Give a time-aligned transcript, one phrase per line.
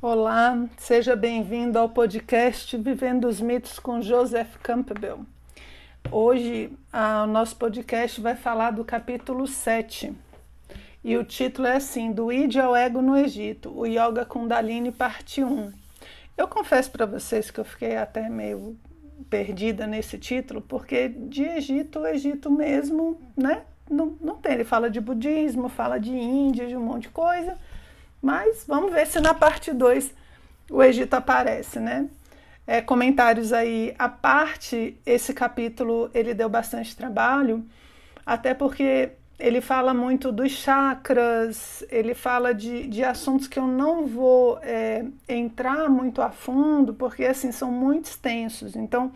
[0.00, 5.24] Olá, seja bem-vindo ao podcast Vivendo os Mitos com Joseph Campbell.
[6.10, 10.12] Hoje, o nosso podcast vai falar do capítulo 7.
[11.02, 15.42] E o título é assim: Do Id ao Ego no Egito, o Yoga Kundalini, parte
[15.42, 15.72] 1.
[16.36, 18.76] Eu confesso para vocês que eu fiquei até meio
[19.28, 23.62] perdida nesse título, porque de Egito, o Egito mesmo, né?
[23.90, 24.54] Não, não tem.
[24.54, 27.56] Ele fala de budismo, fala de Índia, de um monte de coisa
[28.22, 30.14] mas vamos ver se na parte 2
[30.70, 32.08] o Egito aparece, né?
[32.64, 37.66] É, comentários aí a parte, esse capítulo ele deu bastante trabalho,
[38.24, 39.10] até porque
[39.42, 45.04] ele fala muito dos chakras, ele fala de, de assuntos que eu não vou é,
[45.28, 48.76] entrar muito a fundo, porque assim são muito extensos.
[48.76, 49.10] Então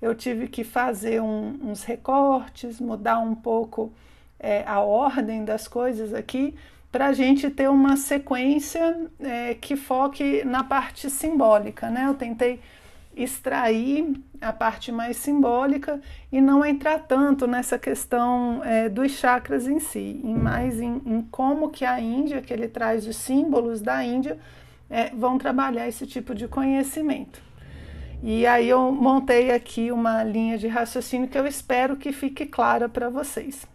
[0.00, 3.90] eu tive que fazer um, uns recortes, mudar um pouco
[4.38, 6.54] é, a ordem das coisas aqui,
[6.92, 12.04] para a gente ter uma sequência é, que foque na parte simbólica, né?
[12.06, 12.60] Eu tentei
[13.16, 19.78] extrair a parte mais simbólica e não entrar tanto nessa questão é, dos chakras em
[19.78, 24.02] si, em mais em, em, como que a Índia, que ele traz os símbolos da
[24.04, 24.38] Índia,
[24.88, 27.42] é, vão trabalhar esse tipo de conhecimento.
[28.22, 32.88] E aí eu montei aqui uma linha de raciocínio que eu espero que fique clara
[32.88, 33.66] para vocês.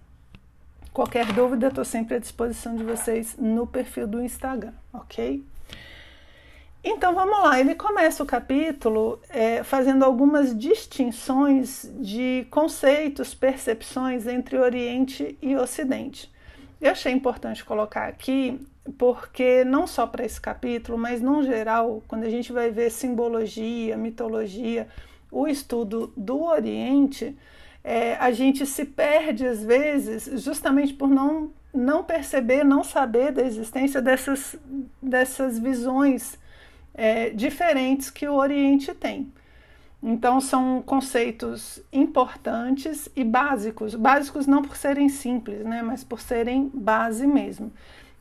[0.93, 5.43] Qualquer dúvida, estou sempre à disposição de vocês no perfil do Instagram, ok?
[6.87, 14.55] Então vamos lá, ele começa o capítulo é, fazendo algumas distinções de conceitos, percepções entre
[14.59, 16.31] Oriente e Ocidente.
[16.79, 18.59] Eu achei importante colocar aqui,
[18.99, 23.97] porque não só para esse capítulo, mas no geral, quando a gente vai ver simbologia,
[23.97, 24.87] mitologia,
[25.31, 27.35] o estudo do Oriente,
[27.83, 33.41] é, a gente se perde às vezes justamente por não, não perceber, não saber da
[33.41, 34.55] existência dessas,
[35.01, 36.37] dessas visões
[36.95, 39.31] é, diferentes que o Oriente tem.
[40.01, 43.95] Então, são conceitos importantes e básicos.
[43.95, 47.71] Básicos não por serem simples, né, mas por serem base mesmo.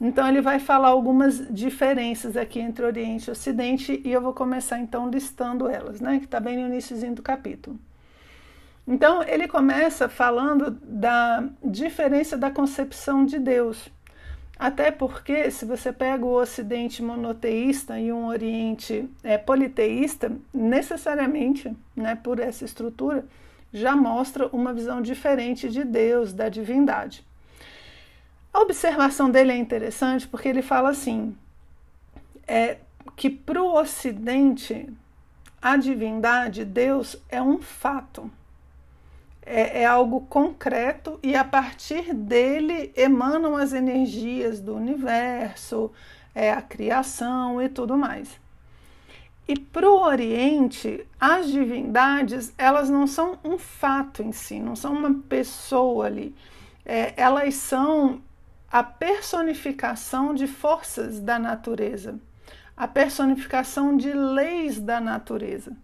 [0.01, 4.79] Então, ele vai falar algumas diferenças aqui entre Oriente e Ocidente e eu vou começar
[4.79, 7.79] então listando elas, né, que está bem no iníciozinho do capítulo.
[8.87, 13.91] Então, ele começa falando da diferença da concepção de Deus.
[14.57, 22.15] Até porque, se você pega o Ocidente monoteísta e um Oriente é, politeísta, necessariamente, né,
[22.15, 23.27] por essa estrutura,
[23.73, 27.25] já mostra uma visão diferente de Deus, da divindade.
[28.53, 31.37] A observação dele é interessante porque ele fala assim:
[32.47, 32.79] é,
[33.17, 34.89] que para o Ocidente,
[35.61, 38.31] a divindade, Deus, é um fato
[39.47, 45.93] é, é, algo concreto e a partir dele emanam as energias do universo,
[46.35, 48.41] é, a criação e tudo mais.
[49.47, 54.95] E para o Oriente, as divindades elas não são um fato em si, não são
[54.95, 56.35] uma pessoa ali.
[56.85, 58.23] É, elas são
[58.73, 62.19] a personificação de forças da natureza,
[62.75, 65.77] a personificação de leis da natureza.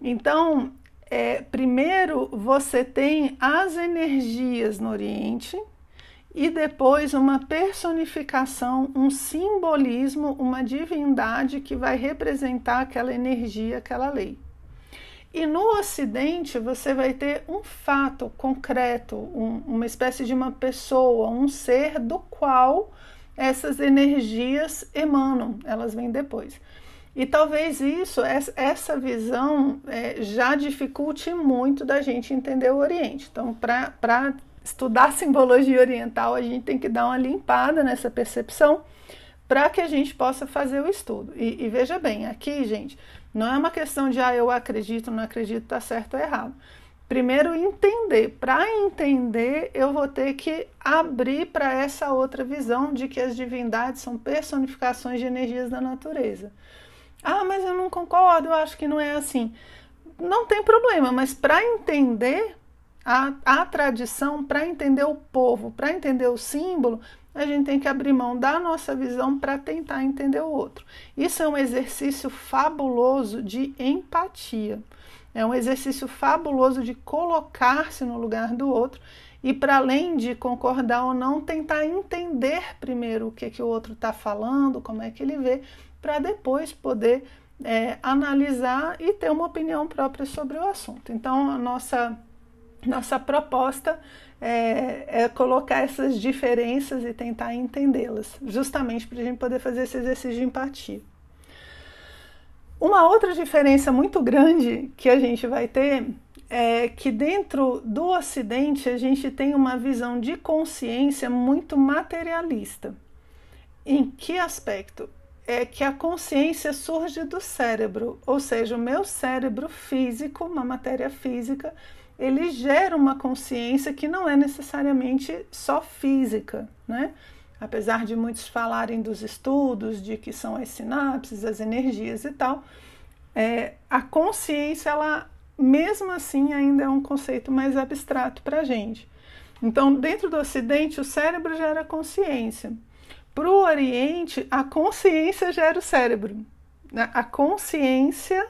[0.00, 0.72] Então,
[1.14, 5.56] é, primeiro você tem as energias no Oriente
[6.34, 14.36] e depois uma personificação, um simbolismo, uma divindade que vai representar aquela energia, aquela lei.
[15.32, 21.30] E no Ocidente você vai ter um fato concreto, um, uma espécie de uma pessoa,
[21.30, 22.92] um ser do qual
[23.36, 26.60] essas energias emanam, elas vêm depois.
[27.16, 33.28] E talvez isso, essa visão é, já dificulte muito da gente entender o Oriente.
[33.30, 38.82] Então, para estudar simbologia oriental, a gente tem que dar uma limpada nessa percepção
[39.46, 41.32] para que a gente possa fazer o estudo.
[41.36, 42.98] E, e, veja bem, aqui, gente,
[43.32, 46.54] não é uma questão de ah, eu acredito, não acredito, tá certo ou errado.
[47.08, 48.36] Primeiro, entender.
[48.40, 54.00] Para entender, eu vou ter que abrir para essa outra visão de que as divindades
[54.00, 56.50] são personificações de energias da natureza.
[57.24, 59.54] Ah, mas eu não concordo, eu acho que não é assim.
[60.20, 62.54] Não tem problema, mas para entender
[63.04, 67.00] a, a tradição, para entender o povo, para entender o símbolo,
[67.34, 70.84] a gente tem que abrir mão da nossa visão para tentar entender o outro.
[71.16, 74.78] Isso é um exercício fabuloso de empatia.
[75.34, 79.00] É um exercício fabuloso de colocar-se no lugar do outro
[79.42, 83.94] e, para além de concordar ou não, tentar entender primeiro o que, que o outro
[83.94, 85.60] está falando, como é que ele vê,
[86.04, 87.24] para depois poder
[87.64, 91.10] é, analisar e ter uma opinião própria sobre o assunto.
[91.10, 92.18] Então, a nossa,
[92.84, 93.98] nossa proposta
[94.38, 99.96] é, é colocar essas diferenças e tentar entendê-las, justamente para a gente poder fazer esse
[99.96, 101.00] exercício de empatia.
[102.78, 106.06] Uma outra diferença muito grande que a gente vai ter
[106.50, 112.94] é que dentro do Ocidente a gente tem uma visão de consciência muito materialista.
[113.86, 115.08] Em que aspecto?
[115.46, 121.10] É que a consciência surge do cérebro, ou seja, o meu cérebro físico, uma matéria
[121.10, 121.74] física,
[122.18, 127.12] ele gera uma consciência que não é necessariamente só física, né?
[127.60, 132.64] Apesar de muitos falarem dos estudos, de que são as sinapses, as energias e tal,
[133.34, 139.08] é, a consciência, ela mesmo assim ainda é um conceito mais abstrato para a gente.
[139.62, 142.72] Então, dentro do Ocidente, o cérebro gera consciência.
[143.34, 146.44] Para o Oriente, a consciência gera o cérebro.
[146.92, 147.10] Né?
[147.12, 148.46] A consciência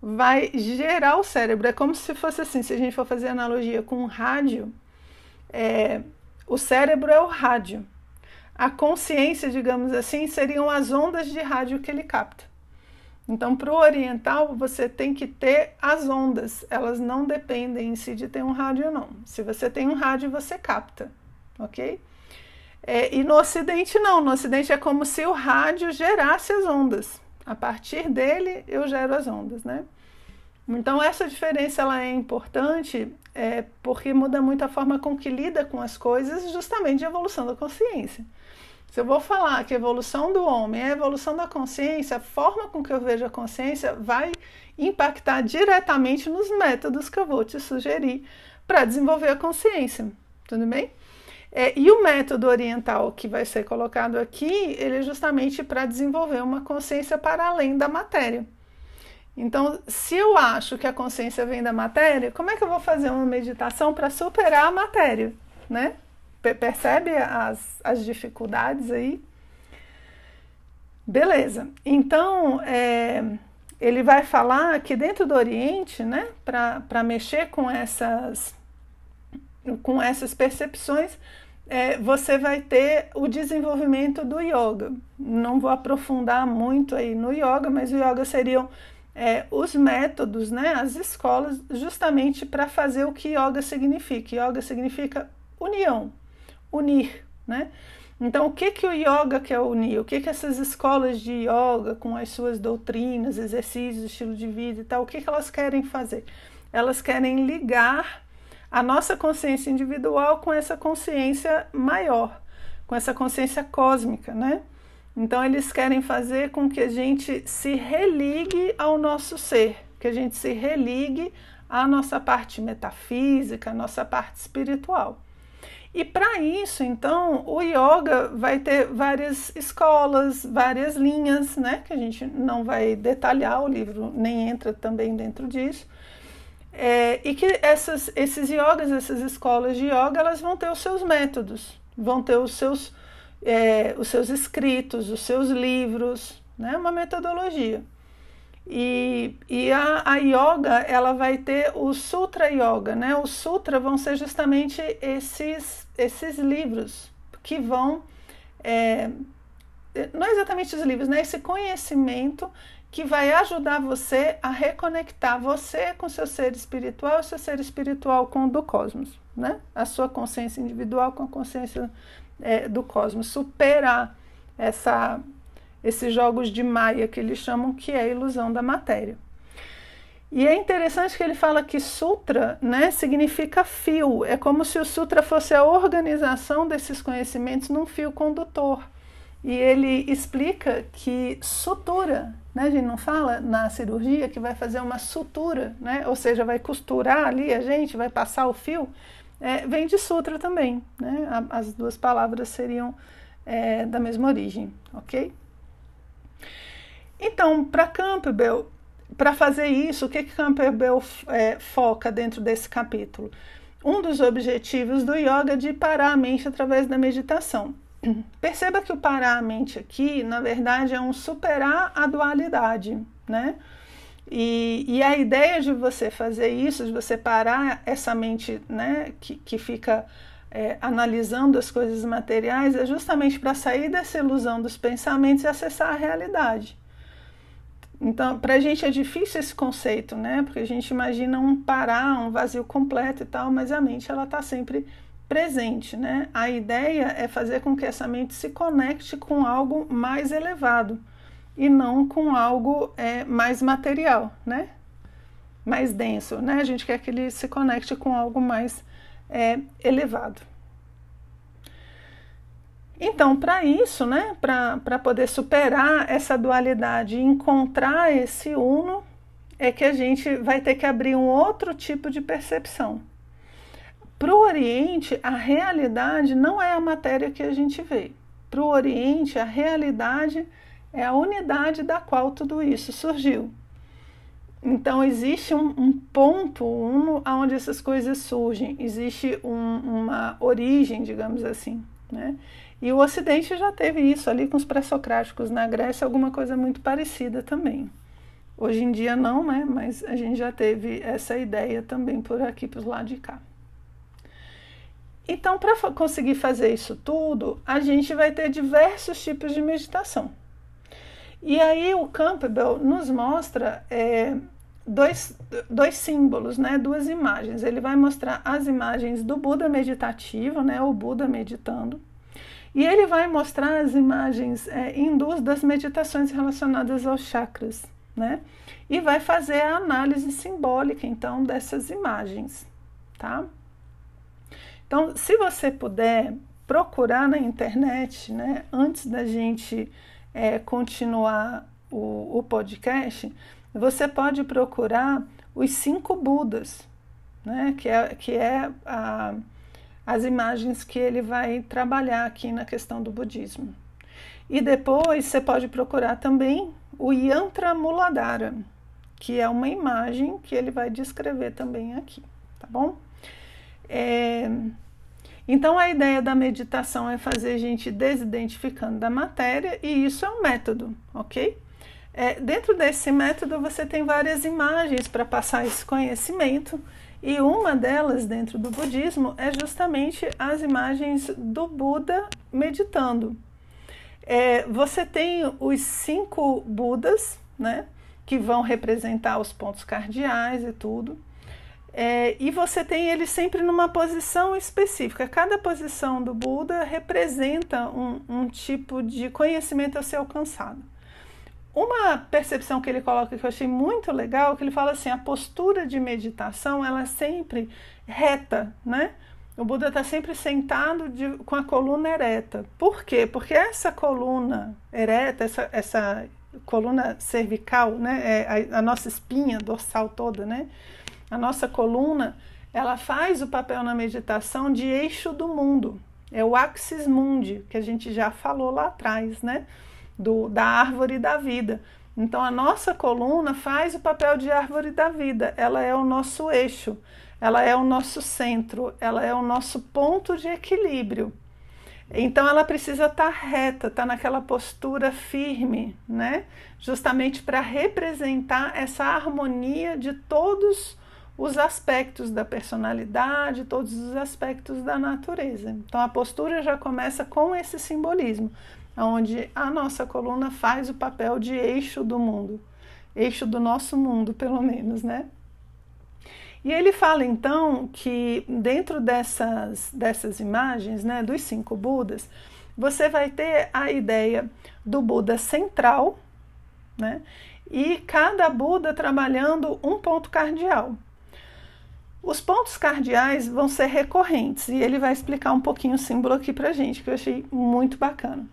[0.00, 1.66] vai gerar o cérebro.
[1.68, 4.72] É como se fosse assim, se a gente for fazer analogia com um rádio,
[5.50, 6.00] é,
[6.46, 7.86] o cérebro é o rádio.
[8.54, 12.44] A consciência, digamos assim, seriam as ondas de rádio que ele capta.
[13.28, 16.64] Então, para o oriental, você tem que ter as ondas.
[16.70, 19.10] Elas não dependem em si de ter um rádio ou não.
[19.26, 21.12] Se você tem um rádio, você capta,
[21.58, 22.00] ok?
[22.82, 24.20] É, e no ocidente, não.
[24.20, 27.20] No ocidente é como se o rádio gerasse as ondas.
[27.44, 29.84] A partir dele, eu gero as ondas, né?
[30.68, 35.64] Então, essa diferença ela é importante é, porque muda muito a forma com que lida
[35.64, 38.24] com as coisas, justamente de evolução da consciência.
[38.90, 42.20] Se eu vou falar que a evolução do homem é a evolução da consciência, a
[42.20, 44.32] forma com que eu vejo a consciência vai
[44.76, 48.26] impactar diretamente nos métodos que eu vou te sugerir
[48.66, 50.10] para desenvolver a consciência.
[50.46, 50.90] Tudo bem?
[51.50, 56.42] É, e o método oriental que vai ser colocado aqui, ele é justamente para desenvolver
[56.42, 58.46] uma consciência para além da matéria.
[59.36, 62.80] Então, se eu acho que a consciência vem da matéria, como é que eu vou
[62.80, 65.32] fazer uma meditação para superar a matéria,
[65.70, 65.94] né?
[66.42, 69.22] Percebe as, as dificuldades aí?
[71.06, 71.68] Beleza.
[71.84, 73.22] Então, é,
[73.80, 78.54] ele vai falar que dentro do Oriente, né, para mexer com essas,
[79.76, 81.18] com essas percepções,
[81.68, 84.92] é, você vai ter o desenvolvimento do yoga.
[85.18, 88.68] Não vou aprofundar muito aí no yoga, mas o yoga seriam
[89.14, 94.36] é, os métodos, né, as escolas, justamente para fazer o que yoga significa.
[94.36, 95.28] Yoga significa
[95.60, 96.12] união,
[96.72, 97.68] unir, né?
[98.20, 100.00] Então, o que, que o yoga quer unir?
[100.00, 104.80] O que, que essas escolas de yoga, com as suas doutrinas, exercícios, estilo de vida
[104.80, 106.24] e tal, o que, que elas querem fazer?
[106.72, 108.24] Elas querem ligar
[108.70, 112.40] a nossa consciência individual com essa consciência maior,
[112.86, 114.62] com essa consciência cósmica, né?
[115.16, 120.12] Então, eles querem fazer com que a gente se religue ao nosso ser, que a
[120.12, 121.32] gente se religue
[121.68, 125.18] à nossa parte metafísica, à nossa parte espiritual.
[125.92, 131.82] E para isso, então, o yoga vai ter várias escolas, várias linhas, né?
[131.84, 135.88] Que a gente não vai detalhar, o livro nem entra também dentro disso.
[136.80, 141.02] É, e que essas, esses yogas, essas escolas de yoga, elas vão ter os seus
[141.02, 142.94] métodos, vão ter os seus,
[143.42, 146.76] é, os seus escritos, os seus livros, né?
[146.76, 147.82] Uma metodologia.
[148.64, 153.16] E, e a, a yoga, ela vai ter o Sutra Yoga, né?
[153.16, 157.10] Os Sutra vão ser justamente esses, esses livros
[157.42, 158.04] que vão.
[158.62, 159.10] É,
[160.12, 161.22] não exatamente os livros, né?
[161.22, 162.48] Esse conhecimento
[162.90, 168.46] que vai ajudar você a reconectar você com seu ser espiritual, seu ser espiritual com
[168.46, 169.60] o do cosmos, né?
[169.74, 171.90] A sua consciência individual com a consciência
[172.40, 174.16] é, do cosmos, superar
[174.56, 175.20] essa
[175.82, 179.16] esses jogos de Maia que eles chamam que é a ilusão da matéria.
[180.30, 184.84] E é interessante que ele fala que sutra né, significa fio, é como se o
[184.84, 188.82] sutra fosse a organização desses conhecimentos num fio condutor.
[189.42, 194.80] E ele explica que sutura, né, a gente não fala na cirurgia que vai fazer
[194.80, 198.88] uma sutura, né, ou seja, vai costurar ali a gente, vai passar o fio,
[199.40, 200.82] é, vem de sutra também.
[201.00, 202.92] Né, as duas palavras seriam
[203.46, 205.32] é, da mesma origem, ok?
[207.20, 208.68] Então, para Campbell,
[209.16, 213.30] para fazer isso, o que, que Campbell é, foca dentro desse capítulo?
[213.84, 217.72] Um dos objetivos do yoga é de parar a mente através da meditação.
[218.40, 223.56] Perceba que o parar a mente aqui, na verdade, é um superar a dualidade, né?
[224.30, 229.36] E, e, a ideia de você fazer isso, de você parar essa mente né, que,
[229.36, 230.04] que fica
[230.50, 235.94] é, analisando as coisas materiais, é justamente para sair dessa ilusão dos pensamentos e acessar
[235.94, 236.76] a realidade
[237.98, 240.42] Então, para a gente é difícil esse conceito, né?
[240.42, 244.24] Porque a gente imagina um parar, um vazio completo e tal, mas a mente ela
[244.24, 244.86] está sempre
[245.28, 246.28] presente, né?
[246.32, 250.98] A ideia é fazer com que essa mente se conecte com algo mais elevado
[251.56, 254.70] e não com algo é, mais material, né?
[255.64, 256.54] Mais denso, né?
[256.54, 258.82] A gente quer que ele se conecte com algo mais
[259.28, 260.40] é, elevado.
[263.00, 269.04] Então, para isso, né, para poder superar essa dualidade e encontrar esse uno,
[269.56, 273.00] é que a gente vai ter que abrir um outro tipo de percepção.
[274.18, 278.10] Para o Oriente, a realidade não é a matéria que a gente vê.
[278.50, 280.44] Para o Oriente, a realidade
[280.92, 283.50] é a unidade da qual tudo isso surgiu.
[284.60, 291.44] Então, existe um, um ponto uno onde essas coisas surgem, existe um, uma origem, digamos
[291.44, 291.84] assim.
[292.10, 292.34] Né?
[292.82, 296.80] E o Ocidente já teve isso ali com os pré-socráticos na Grécia, alguma coisa muito
[296.80, 297.88] parecida também.
[298.56, 299.64] Hoje em dia não, né?
[299.68, 303.40] Mas a gente já teve essa ideia também por aqui, para os lados de cá.
[305.28, 310.30] Então, para conseguir fazer isso tudo, a gente vai ter diversos tipos de meditação.
[311.42, 314.34] E aí o Campbell nos mostra é,
[314.86, 317.62] dois, dois símbolos, né, duas imagens.
[317.62, 322.00] Ele vai mostrar as imagens do Buda meditativo, né, o Buda meditando,
[322.74, 327.84] e ele vai mostrar as imagens é, hindus das meditações relacionadas aos chakras,
[328.16, 328.40] né?
[328.88, 332.66] E vai fazer a análise simbólica, então, dessas imagens,
[333.18, 333.44] tá?
[334.88, 336.34] Então, se você puder
[336.66, 339.88] procurar na internet, né, antes da gente
[340.34, 343.32] é, continuar o, o podcast,
[343.72, 345.22] você pode procurar
[345.54, 346.80] os cinco Budas,
[347.44, 349.34] né, que é, que é a
[350.08, 353.74] as imagens que ele vai trabalhar aqui na questão do budismo.
[354.48, 358.54] E depois você pode procurar também o Yantra Muladhara,
[359.16, 362.22] que é uma imagem que ele vai descrever também aqui,
[362.58, 362.96] tá bom?
[363.88, 364.50] É,
[365.46, 370.30] então a ideia da meditação é fazer a gente desidentificando da matéria e isso é
[370.30, 371.56] um método, ok?
[372.12, 376.80] É, dentro desse método você tem várias imagens para passar esse conhecimento
[377.22, 383.36] e uma delas, dentro do budismo, é justamente as imagens do Buda meditando.
[384.22, 387.86] É, você tem os cinco Budas, né,
[388.24, 391.18] que vão representar os pontos cardeais e tudo.
[392.00, 395.26] É, e você tem ele sempre numa posição específica.
[395.26, 400.80] Cada posição do Buda representa um, um tipo de conhecimento a ser alcançado.
[401.74, 405.18] Uma percepção que ele coloca que eu achei muito legal, que ele fala assim, a
[405.18, 407.68] postura de meditação, ela é sempre
[408.06, 409.10] reta, né?
[409.56, 412.64] O Buda está sempre sentado de, com a coluna ereta.
[412.78, 413.26] Por quê?
[413.26, 416.28] Porque essa coluna ereta, essa, essa
[416.64, 418.22] coluna cervical, né?
[418.24, 420.68] É a, a nossa espinha dorsal toda, né?
[421.30, 422.36] A nossa coluna,
[422.72, 426.00] ela faz o papel na meditação de eixo do mundo.
[426.30, 429.66] É o axis mundi, que a gente já falou lá atrás, né?
[430.18, 431.80] do, da árvore da vida.
[432.16, 436.50] Então, a nossa coluna faz o papel de árvore da vida, ela é o nosso
[436.50, 436.98] eixo,
[437.40, 441.32] ela é o nosso centro, ela é o nosso ponto de equilíbrio.
[442.10, 446.44] Então, ela precisa estar tá reta, estar tá naquela postura firme, né?
[446.80, 450.96] Justamente para representar essa harmonia de todos
[451.38, 455.70] os aspectos da personalidade, todos os aspectos da natureza.
[455.70, 458.50] Então, a postura já começa com esse simbolismo
[458.96, 462.60] onde a nossa coluna faz o papel de eixo do mundo,
[463.14, 465.26] eixo do nosso mundo, pelo menos, né?
[466.64, 472.28] E ele fala então que dentro dessas, dessas imagens, né, dos cinco Budas,
[472.76, 474.50] você vai ter a ideia
[474.84, 476.18] do Buda central,
[476.98, 477.22] né?
[477.70, 480.96] E cada Buda trabalhando um ponto cardial.
[482.28, 486.52] Os pontos cardeais vão ser recorrentes e ele vai explicar um pouquinho o símbolo aqui
[486.52, 488.46] pra gente, que eu achei muito bacana.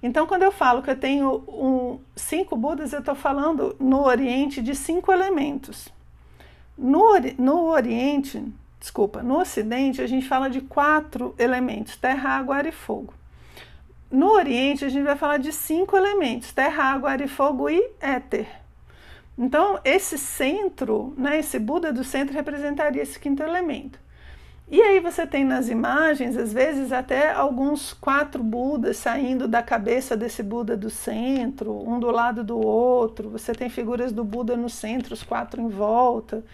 [0.00, 4.62] Então, quando eu falo que eu tenho um, cinco Budas, eu estou falando no Oriente
[4.62, 5.88] de cinco elementos.
[6.78, 8.40] No, no Oriente,
[8.78, 13.12] desculpa, no Ocidente, a gente fala de quatro elementos: terra, água, ar e fogo.
[14.08, 17.84] No Oriente, a gente vai falar de cinco elementos: terra, água, ar e fogo e
[18.00, 18.46] éter.
[19.38, 24.00] Então, esse centro, né, esse Buda do centro representaria esse quinto elemento.
[24.70, 30.16] E aí você tem nas imagens, às vezes, até alguns quatro Budas saindo da cabeça
[30.16, 33.30] desse Buda do centro, um do lado do outro.
[33.30, 36.44] Você tem figuras do Buda no centro, os quatro em volta.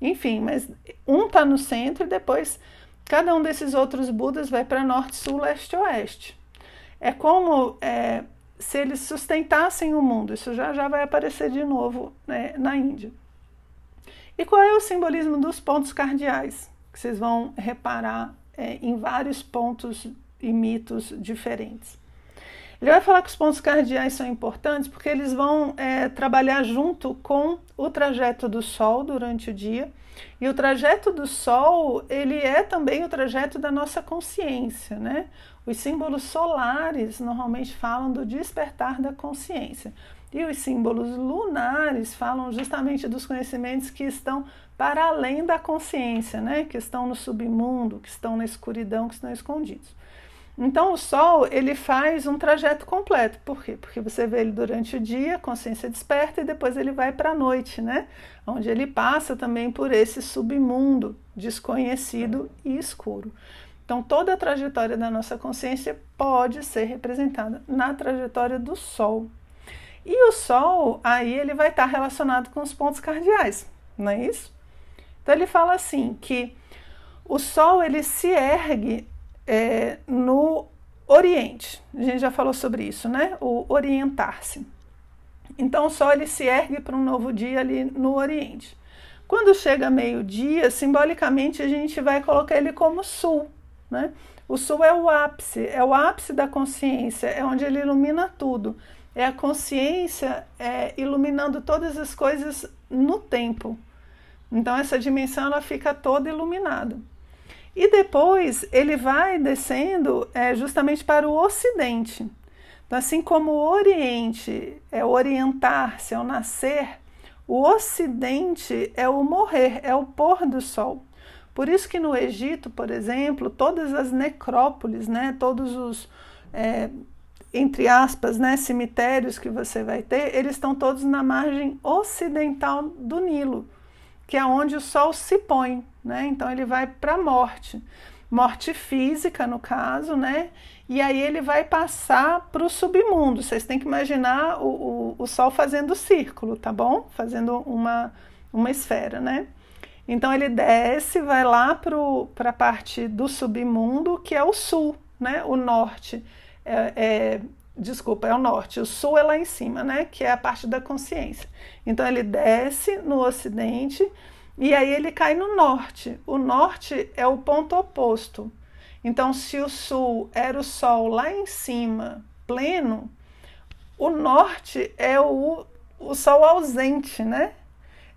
[0.00, 0.70] Enfim, mas
[1.06, 2.58] um está no centro e depois
[3.04, 6.38] cada um desses outros Budas vai para norte, sul, leste, oeste.
[7.00, 8.24] É como é,
[8.58, 10.34] se eles sustentassem o mundo.
[10.34, 13.10] Isso já já vai aparecer de novo né, na Índia.
[14.36, 16.70] E qual é o simbolismo dos pontos cardeais?
[16.92, 20.06] Que vocês vão reparar é, em vários pontos
[20.40, 21.98] e mitos diferentes.
[22.80, 27.14] Ele vai falar que os pontos cardeais são importantes porque eles vão é, trabalhar junto
[27.16, 29.90] com o trajeto do Sol durante o dia.
[30.40, 35.26] E o trajeto do Sol, ele é também o trajeto da nossa consciência, né?
[35.66, 39.92] Os símbolos solares normalmente falam do despertar da consciência.
[40.32, 44.44] E os símbolos lunares falam justamente dos conhecimentos que estão
[44.76, 46.64] para além da consciência, né?
[46.64, 49.96] que estão no submundo, que estão na escuridão, que estão escondidos.
[50.60, 53.38] Então o Sol ele faz um trajeto completo.
[53.44, 53.78] Por quê?
[53.80, 57.34] Porque você vê ele durante o dia, consciência desperta, e depois ele vai para a
[57.34, 58.08] noite, né?
[58.44, 63.32] Onde ele passa também por esse submundo desconhecido e escuro.
[63.88, 69.30] Então toda a trajetória da nossa consciência pode ser representada na trajetória do Sol.
[70.04, 73.66] E o Sol, aí ele vai estar relacionado com os pontos cardeais,
[73.96, 74.54] não é isso?
[75.22, 76.54] Então ele fala assim que
[77.24, 79.08] o Sol ele se ergue
[79.46, 80.66] é, no
[81.06, 81.82] Oriente.
[81.96, 83.38] A gente já falou sobre isso, né?
[83.40, 84.66] O orientar-se.
[85.56, 88.76] Então o Sol ele se ergue para um novo dia ali no Oriente.
[89.26, 93.50] Quando chega meio-dia, simbolicamente a gente vai colocar ele como Sul,
[93.90, 94.12] né?
[94.46, 98.76] O Sul é o ápice, é o ápice da consciência, é onde ele ilumina tudo
[99.18, 103.76] é a consciência é, iluminando todas as coisas no tempo.
[104.50, 106.96] Então essa dimensão ela fica toda iluminada.
[107.74, 112.30] E depois ele vai descendo é, justamente para o Ocidente.
[112.86, 117.00] Então, assim como o Oriente é orientar-se, é o nascer,
[117.46, 121.04] o Ocidente é o morrer, é o pôr do sol.
[121.58, 126.08] Por isso que no Egito, por exemplo, todas as necrópolis, né, todos os
[126.52, 126.88] é,
[127.52, 133.18] entre aspas, né, cemitérios que você vai ter, eles estão todos na margem ocidental do
[133.18, 133.68] Nilo,
[134.24, 136.28] que é onde o sol se põe, né?
[136.28, 137.82] Então ele vai para a morte,
[138.30, 140.50] morte física no caso, né?
[140.88, 143.42] E aí ele vai passar para o submundo.
[143.42, 147.08] Vocês têm que imaginar o, o, o sol fazendo círculo, tá bom?
[147.16, 148.12] Fazendo uma,
[148.52, 149.48] uma esfera, né?
[150.08, 155.44] Então ele desce, vai lá para a parte do submundo, que é o sul, né?
[155.44, 156.24] O norte
[156.64, 157.40] é, é,
[157.76, 160.06] desculpa, é o norte, o sul é lá em cima, né?
[160.06, 161.48] Que é a parte da consciência.
[161.86, 164.10] Então ele desce no ocidente
[164.56, 166.18] e aí ele cai no norte.
[166.26, 168.50] O norte é o ponto oposto.
[169.04, 173.08] Então, se o sul era o sol lá em cima, pleno,
[173.96, 175.64] o norte é o,
[176.00, 177.52] o sol ausente, né?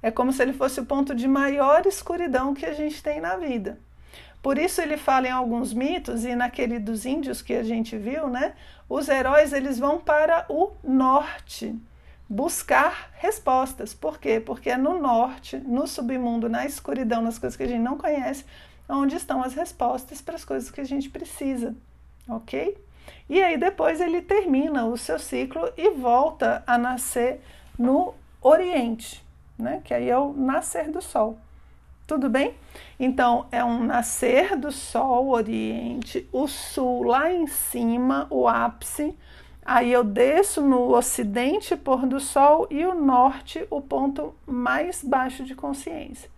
[0.02, 3.36] É como se ele fosse o ponto de maior escuridão que a gente tem na
[3.36, 3.78] vida.
[4.42, 8.28] Por isso ele fala em alguns mitos e naquele dos índios que a gente viu,
[8.28, 8.54] né?
[8.90, 11.80] Os heróis eles vão para o norte
[12.28, 13.94] buscar respostas.
[13.94, 14.40] Por quê?
[14.40, 18.46] Porque é no norte, no submundo, na escuridão, nas coisas que a gente não conhece,
[18.88, 21.76] onde estão as respostas para as coisas que a gente precisa,
[22.28, 22.78] ok?
[23.30, 27.42] E aí depois ele termina o seu ciclo e volta a nascer
[27.78, 29.24] no Oriente,
[29.62, 29.82] né?
[29.84, 31.38] Que aí é o nascer do Sol.
[32.12, 32.56] Tudo bem?
[33.00, 39.18] Então, é um nascer do sol oriente, o sul lá em cima, o ápice.
[39.64, 45.46] Aí eu desço no ocidente, pôr do sol, e o norte, o ponto mais baixo
[45.46, 46.30] de consciência.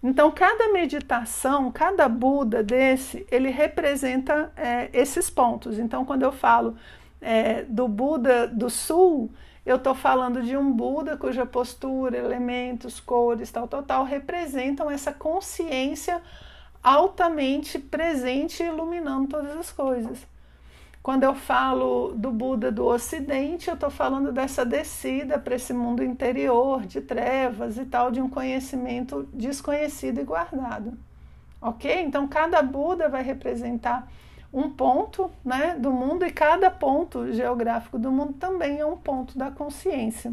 [0.00, 5.76] Então, cada meditação, cada Buda desse, ele representa é, esses pontos.
[5.76, 6.76] Então, quando eu falo
[7.20, 9.28] é, do Buda do sul,
[9.66, 15.12] eu estou falando de um Buda cuja postura, elementos, cores, tal, tal, tal, representam essa
[15.12, 16.22] consciência
[16.80, 20.24] altamente presente e iluminando todas as coisas.
[21.02, 26.02] Quando eu falo do Buda do Ocidente, eu estou falando dessa descida para esse mundo
[26.02, 30.96] interior de trevas e tal, de um conhecimento desconhecido e guardado.
[31.60, 32.02] Ok?
[32.02, 34.08] Então, cada Buda vai representar
[34.56, 39.36] um ponto né, do mundo e cada ponto geográfico do mundo também é um ponto
[39.36, 40.32] da consciência.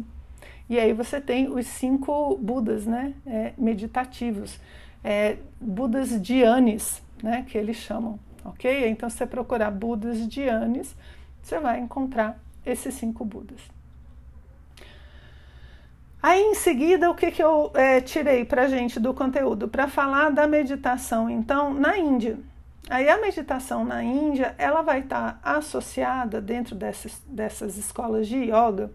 [0.66, 4.58] E aí você tem os cinco Budas né, é, meditativos,
[5.04, 8.88] é, Budas Dhyanis, né, que eles chamam, ok?
[8.88, 10.96] Então, se você procurar Budas Dhyanis,
[11.42, 13.60] você vai encontrar esses cinco Budas.
[16.22, 19.68] Aí, em seguida, o que, que eu é, tirei para gente do conteúdo?
[19.68, 22.38] Para falar da meditação, então, na Índia.
[22.90, 28.90] Aí a meditação na Índia, ela vai estar associada dentro dessas, dessas escolas de yoga.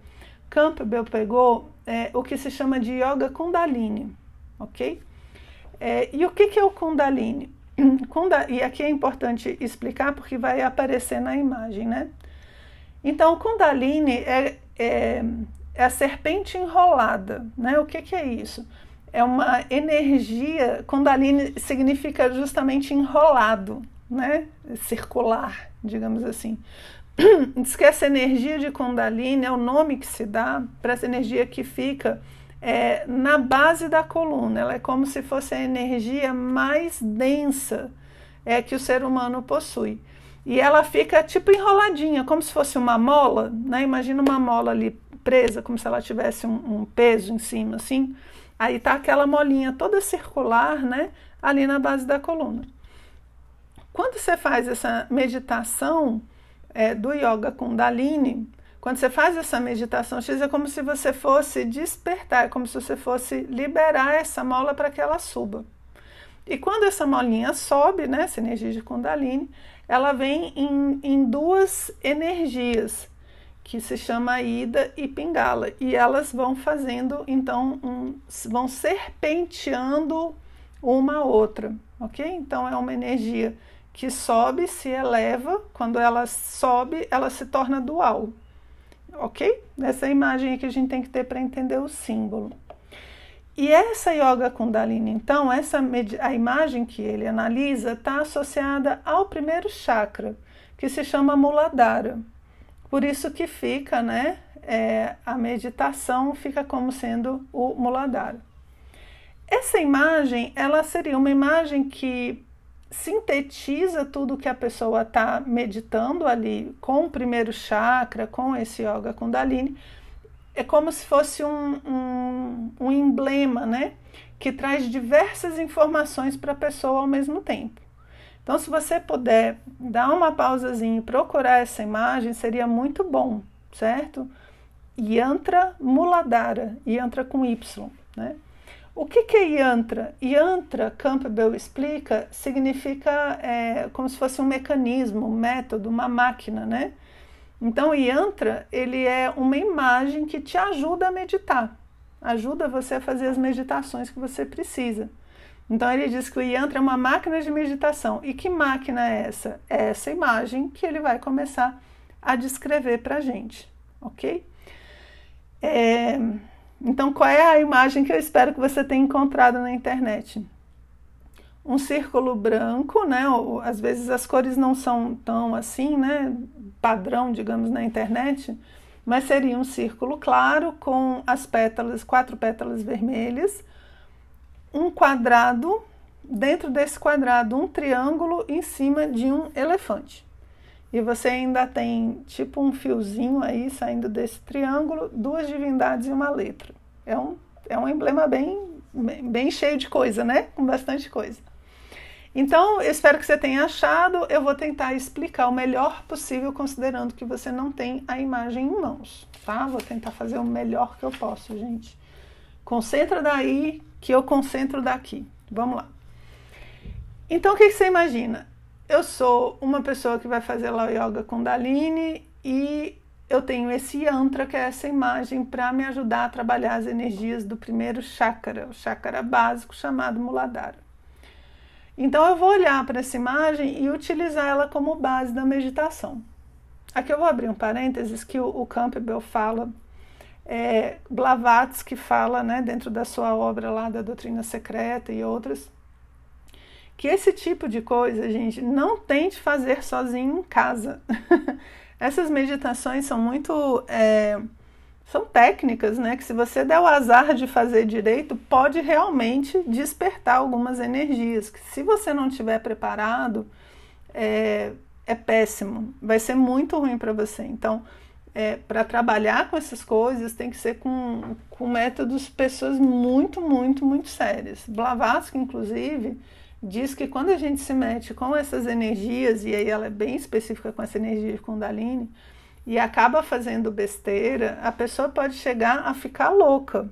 [0.50, 4.16] Campbell pegou é, o que se chama de yoga kundalini,
[4.60, 5.02] ok?
[5.80, 7.54] É, e o que, que é o kundalini?
[8.10, 12.10] Kunda, e aqui é importante explicar porque vai aparecer na imagem, né?
[13.04, 15.24] Então, Kundalini é, é,
[15.74, 17.46] é a serpente enrolada.
[17.58, 17.80] Né?
[17.80, 18.68] O que, que é isso?
[19.12, 20.84] É uma energia.
[20.86, 24.48] Kundalini significa justamente enrolado, né?
[24.84, 26.58] circular, digamos assim.
[27.56, 31.46] Diz que essa energia de Kundalini é o nome que se dá para essa energia
[31.46, 32.22] que fica
[32.62, 34.60] é, na base da coluna.
[34.60, 37.92] Ela é como se fosse a energia mais densa
[38.46, 40.02] é, que o ser humano possui.
[40.46, 43.84] E ela fica tipo enroladinha, como se fosse uma mola, né?
[43.84, 48.16] Imagina uma mola ali presa, como se ela tivesse um, um peso em cima, assim.
[48.60, 51.12] Aí tá aquela molinha toda circular, né?
[51.42, 52.64] Ali na base da coluna.
[53.94, 56.22] Quando você faz essa meditação
[56.74, 58.48] é, do Yoga Kundalini,
[58.82, 62.74] quando você faz essa meditação X, é como se você fosse despertar, é como se
[62.74, 65.66] você fosse liberar essa mola para que ela suba.
[66.46, 69.50] E quando essa molinha sobe, né, essa energia de Kundalini,
[69.88, 73.10] ela vem em, em duas energias,
[73.70, 75.72] que se chama Ida e Pingala.
[75.80, 78.16] E elas vão fazendo, então, um,
[78.48, 80.36] vão serpenteando
[80.82, 82.26] uma a outra, ok?
[82.26, 83.56] Então é uma energia
[83.94, 88.30] que sobe, se eleva, quando ela sobe, ela se torna dual,
[89.14, 89.64] ok?
[89.80, 92.52] Essa é a imagem que a gente tem que ter para entender o símbolo.
[93.56, 95.80] E essa yoga kundalini, então, essa
[96.22, 100.36] a imagem que ele analisa está associada ao primeiro chakra,
[100.76, 102.18] que se chama Muladhara.
[102.90, 108.40] Por isso que fica, né, é, a meditação fica como sendo o Muladhara.
[109.48, 112.46] Essa imagem, ela seria uma imagem que
[112.92, 119.14] sintetiza tudo que a pessoa está meditando ali com o primeiro chakra, com esse yoga
[119.14, 119.78] kundalini,
[120.56, 123.94] é como se fosse um, um, um emblema, né?
[124.38, 127.80] Que traz diversas informações para a pessoa ao mesmo tempo.
[128.50, 134.28] Então, se você puder dar uma pausazinha e procurar essa imagem, seria muito bom, certo?
[135.00, 138.36] Yantra Muladhara, Yantra com Y, né?
[138.96, 140.16] O que, que é Yantra?
[140.20, 146.94] Yantra, Campbell explica, significa é, como se fosse um mecanismo, um método, uma máquina, né?
[147.62, 151.80] Então, yantra, ele é uma imagem que te ajuda a meditar,
[152.20, 155.08] ajuda você a fazer as meditações que você precisa.
[155.70, 158.20] Então, ele diz que o yantra é uma máquina de meditação.
[158.24, 159.60] E que máquina é essa?
[159.70, 161.82] É essa imagem que ele vai começar
[162.22, 164.46] a descrever para a gente, ok?
[165.62, 166.20] É,
[166.82, 170.44] então, qual é a imagem que eu espero que você tenha encontrado na internet?
[171.70, 173.26] um círculo branco, né?
[173.64, 176.36] Às vezes as cores não são tão assim, né?
[176.82, 178.58] Padrão, digamos, na internet,
[179.06, 183.64] mas seria um círculo claro com as pétalas, quatro pétalas vermelhas,
[184.74, 185.82] um quadrado,
[186.24, 190.26] dentro desse quadrado, um triângulo em cima de um elefante.
[190.92, 196.30] E você ainda tem tipo um fiozinho aí saindo desse triângulo, duas divindades e uma
[196.30, 196.74] letra.
[197.06, 198.82] É um, é um emblema bem,
[199.24, 200.48] bem cheio de coisa, né?
[200.56, 201.40] Com bastante coisa.
[202.34, 204.26] Então, eu espero que você tenha achado.
[204.30, 208.82] Eu vou tentar explicar o melhor possível, considerando que você não tem a imagem em
[208.82, 209.68] mãos, tá?
[209.68, 211.98] Vou tentar fazer o melhor que eu posso, gente.
[212.64, 215.28] Concentra daí, que eu concentro daqui.
[215.52, 215.88] Vamos lá.
[217.30, 218.48] Então, o que, você imagina?
[218.88, 222.98] Eu sou uma pessoa que vai fazer lá yoga Kundalini e
[223.30, 227.44] eu tenho esse yantra, que é essa imagem, para me ajudar a trabalhar as energias
[227.44, 230.78] do primeiro chakra, o chakra básico chamado Muladhara.
[231.96, 236.24] Então eu vou olhar para essa imagem e utilizar ela como base da meditação.
[236.96, 239.70] Aqui eu vou abrir um parênteses que o, o Campbell fala,
[240.52, 245.70] é, Blavatsky fala, né, dentro da sua obra lá da Doutrina Secreta e outras,
[246.98, 251.02] que esse tipo de coisa, gente, não tente fazer sozinho em casa.
[252.00, 254.42] Essas meditações são muito é,
[255.06, 256.18] são técnicas, né?
[256.18, 261.50] Que se você der o azar de fazer direito, pode realmente despertar algumas energias.
[261.50, 263.46] Que se você não estiver preparado,
[264.14, 264.72] é,
[265.06, 265.94] é péssimo.
[266.02, 267.44] Vai ser muito ruim para você.
[267.44, 267.84] Então,
[268.34, 273.86] é, para trabalhar com essas coisas, tem que ser com, com métodos, pessoas muito, muito,
[273.86, 274.64] muito sérias.
[274.68, 276.20] Blavatsky, inclusive,
[276.62, 280.16] diz que quando a gente se mete com essas energias, e aí ela é bem
[280.16, 282.10] específica com essa energia de Kundalini,
[282.66, 286.88] e acaba fazendo besteira, a pessoa pode chegar a ficar louca.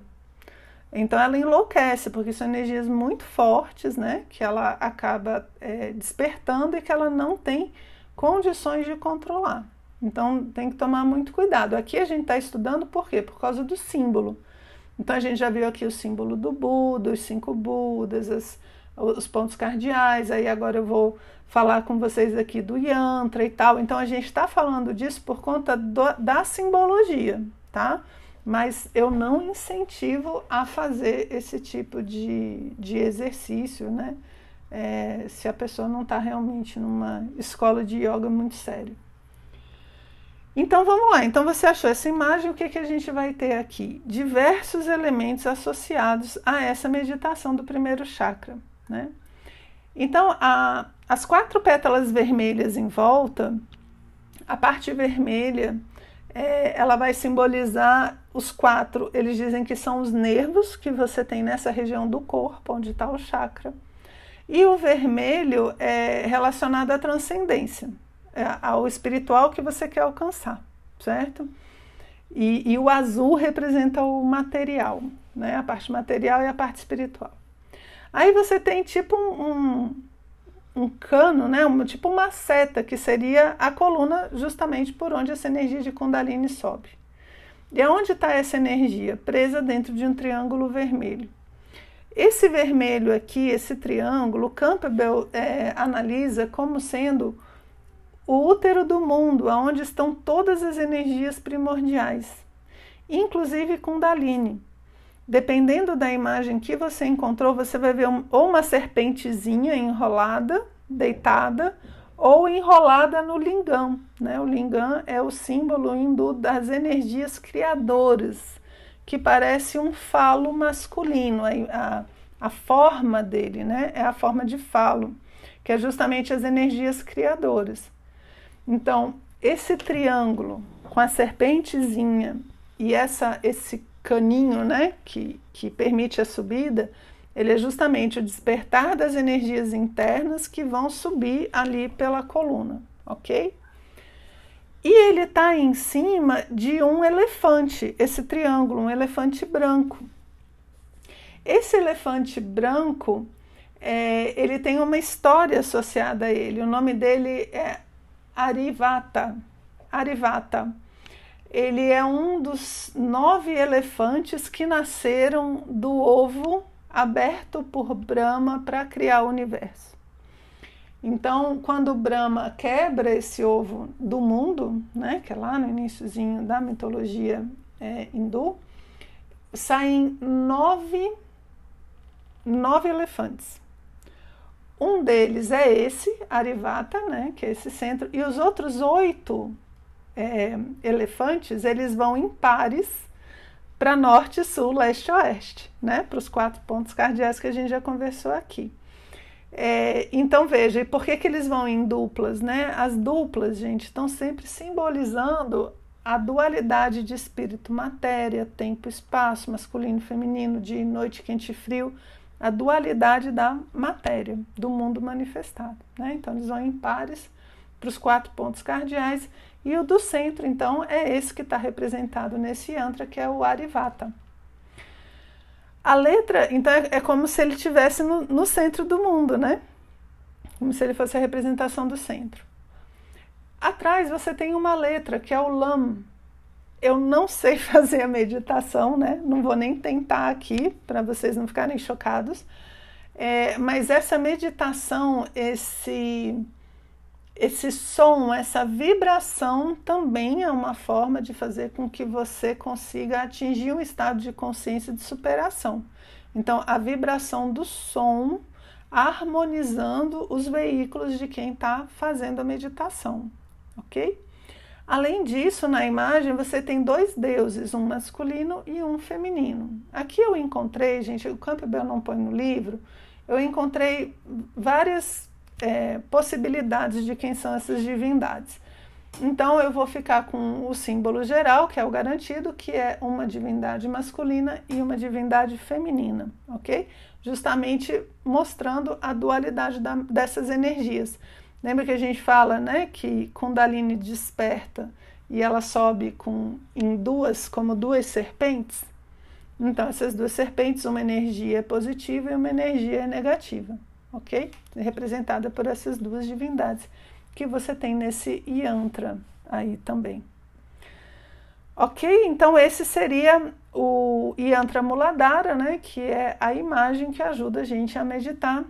[0.92, 4.24] Então ela enlouquece, porque são energias muito fortes, né?
[4.30, 7.72] Que ela acaba é, despertando e que ela não tem
[8.16, 9.66] condições de controlar.
[10.02, 11.76] Então tem que tomar muito cuidado.
[11.76, 13.22] Aqui a gente está estudando por quê?
[13.22, 14.38] Por causa do símbolo.
[15.00, 18.60] Então a gente já viu aqui o símbolo do Buda, os cinco Budas, as,
[18.96, 20.32] os pontos cardeais.
[20.32, 23.80] Aí agora eu vou falar com vocês aqui do Yantra e tal.
[23.80, 28.04] Então a gente está falando disso por conta do, da simbologia, tá?
[28.46, 34.16] Mas eu não incentivo a fazer esse tipo de, de exercício, né?
[34.70, 38.94] É, se a pessoa não está realmente numa escola de yoga muito séria.
[40.60, 41.24] Então vamos lá.
[41.24, 42.50] Então você achou essa imagem?
[42.50, 44.02] O que, que a gente vai ter aqui?
[44.04, 48.58] Diversos elementos associados a essa meditação do primeiro chakra,
[48.90, 49.10] né?
[49.96, 53.56] Então a, as quatro pétalas vermelhas em volta,
[54.48, 55.78] a parte vermelha,
[56.34, 59.12] é, ela vai simbolizar os quatro.
[59.14, 63.08] Eles dizem que são os nervos que você tem nessa região do corpo, onde está
[63.08, 63.76] o chakra.
[64.50, 68.07] E o vermelho é relacionado à transcendência, é,
[68.62, 70.62] ao espiritual que você quer alcançar,
[71.00, 71.48] certo?
[72.34, 75.02] E, e, o azul representa o material,
[75.36, 75.56] né?
[75.56, 77.32] A parte material e a parte espiritual.
[78.12, 79.42] Aí você tem tipo um,
[80.76, 81.66] um, um cano, né?
[81.66, 86.50] Um, tipo uma seta, que seria a coluna justamente por onde essa energia de Kundalini
[86.50, 86.90] sobe.
[87.72, 89.18] E aonde está essa energia?
[89.18, 91.30] Presa dentro de um triângulo vermelho.
[92.16, 97.38] Esse vermelho aqui, esse triângulo, Campbell é, analisa como sendo
[98.28, 102.46] o útero do mundo, onde estão todas as energias primordiais,
[103.10, 104.62] inclusive Kundalini.
[105.26, 111.78] Dependendo da imagem que você encontrou, você vai ver ou uma serpentezinha enrolada, deitada,
[112.18, 114.00] ou enrolada no lingam.
[114.20, 114.40] Né?
[114.40, 118.60] O lingam é o símbolo hindu das energias criadoras
[119.06, 121.44] que parece um falo masculino.
[121.46, 122.06] A, a,
[122.40, 125.16] a forma dele né, é a forma de falo,
[125.64, 127.90] que é justamente as energias criadoras.
[128.68, 132.38] Então, esse triângulo com a serpentezinha
[132.78, 136.92] e essa, esse caninho né, que, que permite a subida,
[137.36, 143.54] ele é justamente o despertar das energias internas que vão subir ali pela coluna, ok?
[144.84, 150.00] E ele está em cima de um elefante, esse triângulo, um elefante branco.
[151.46, 153.28] Esse elefante branco,
[153.80, 156.62] é, ele tem uma história associada a ele.
[156.62, 157.82] O nome dele é
[158.38, 159.36] Arivata.
[159.92, 160.72] Arivata.
[161.50, 169.24] Ele é um dos nove elefantes que nasceram do ovo aberto por Brahma para criar
[169.24, 169.98] o universo.
[171.02, 176.62] Então, quando Brahma quebra esse ovo do mundo, né, que é lá no iníciozinho da
[176.62, 177.44] mitologia
[177.82, 178.56] é, hindu,
[179.52, 181.12] saem nove,
[182.46, 183.60] nove elefantes.
[184.80, 189.52] Um deles é esse, Arivata, né, que é esse centro, e os outros oito
[190.16, 192.88] é, elefantes, eles vão em pares
[193.80, 197.82] para norte, sul, leste oeste, né, para os quatro pontos cardeais que a gente já
[197.82, 198.72] conversou aqui.
[199.52, 202.42] É, então veja, e por que, que eles vão em duplas?
[202.42, 202.74] Né?
[202.76, 205.72] As duplas, gente, estão sempre simbolizando
[206.04, 211.94] a dualidade de espírito, matéria, tempo, espaço, masculino, feminino, dia e noite, quente e frio,
[212.40, 215.78] a dualidade da matéria, do mundo manifestado.
[215.98, 216.14] Né?
[216.14, 217.30] Então eles vão em pares
[217.80, 219.30] para os quatro pontos cardeais
[219.68, 223.44] e o do centro, então, é esse que está representado nesse yantra, que é o
[223.44, 224.14] Arivata.
[225.84, 229.62] A letra, então, é, é como se ele estivesse no, no centro do mundo, né?
[230.58, 232.46] Como se ele fosse a representação do centro.
[233.60, 235.98] Atrás você tem uma letra, que é o Lam.
[236.82, 239.22] Eu não sei fazer a meditação, né?
[239.24, 242.46] Não vou nem tentar aqui, para vocês não ficarem chocados.
[243.16, 246.36] É, mas essa meditação, esse
[247.40, 253.72] esse som, essa vibração também é uma forma de fazer com que você consiga atingir
[253.74, 255.86] um estado de consciência de superação.
[256.34, 258.42] Então, a vibração do som
[258.90, 263.30] harmonizando os veículos de quem está fazendo a meditação,
[263.78, 264.20] ok?
[264.88, 269.82] Além disso, na imagem você tem dois deuses, um masculino e um feminino.
[269.92, 272.80] Aqui eu encontrei, gente, o Campbell não põe no livro,
[273.28, 274.16] eu encontrei
[274.56, 275.30] várias
[275.62, 278.62] é, possibilidades de quem são essas divindades.
[279.22, 283.28] Então eu vou ficar com o símbolo geral, que é o garantido, que é uma
[283.28, 286.88] divindade masculina e uma divindade feminina, ok?
[287.22, 291.20] Justamente mostrando a dualidade da, dessas energias.
[291.64, 294.90] Lembra que a gente fala, né, que Kundalini desperta
[295.30, 298.86] e ela sobe com em duas, como duas serpentes?
[299.60, 303.78] Então essas duas serpentes, uma energia é positiva e uma energia é negativa
[304.12, 304.52] ok?
[304.76, 306.88] Representada por essas duas divindades
[307.36, 309.18] que você tem nesse yantra
[309.50, 310.24] aí também.
[311.76, 312.10] Ok?
[312.26, 315.80] Então esse seria o yantra muladhara, né?
[315.82, 318.64] Que é a imagem que ajuda a gente a meditar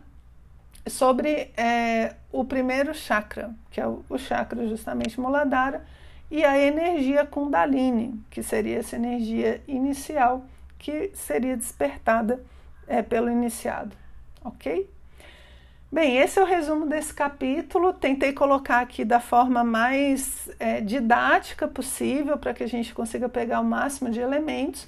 [0.90, 5.86] sobre é, o primeiro chakra, que é o, chakra justamente Muladhara,
[6.30, 10.46] e a energia Kundalini, que seria essa energia inicial
[10.78, 12.44] que seria despertada
[12.88, 13.96] é, pelo iniciado,
[14.44, 14.90] ok?
[15.90, 17.94] Bem, esse é o resumo desse capítulo.
[17.94, 23.62] Tentei colocar aqui da forma mais é, didática possível para que a gente consiga pegar
[23.62, 24.86] o máximo de elementos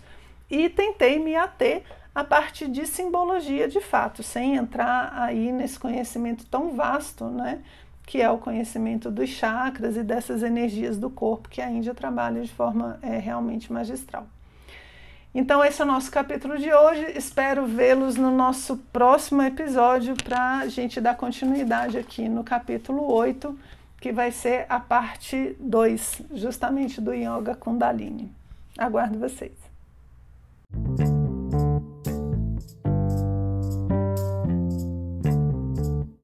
[0.51, 1.83] e tentei me ater
[2.13, 7.59] a partir de simbologia de fato, sem entrar aí nesse conhecimento tão vasto, né?
[8.05, 12.41] Que é o conhecimento dos chakras e dessas energias do corpo que a Índia trabalha
[12.41, 14.27] de forma é, realmente magistral.
[15.33, 17.05] Então, esse é o nosso capítulo de hoje.
[17.15, 23.57] Espero vê-los no nosso próximo episódio para a gente dar continuidade aqui no capítulo 8,
[24.01, 28.31] que vai ser a parte 2, justamente do Yoga Kundalini.
[28.75, 29.53] Aguardo vocês.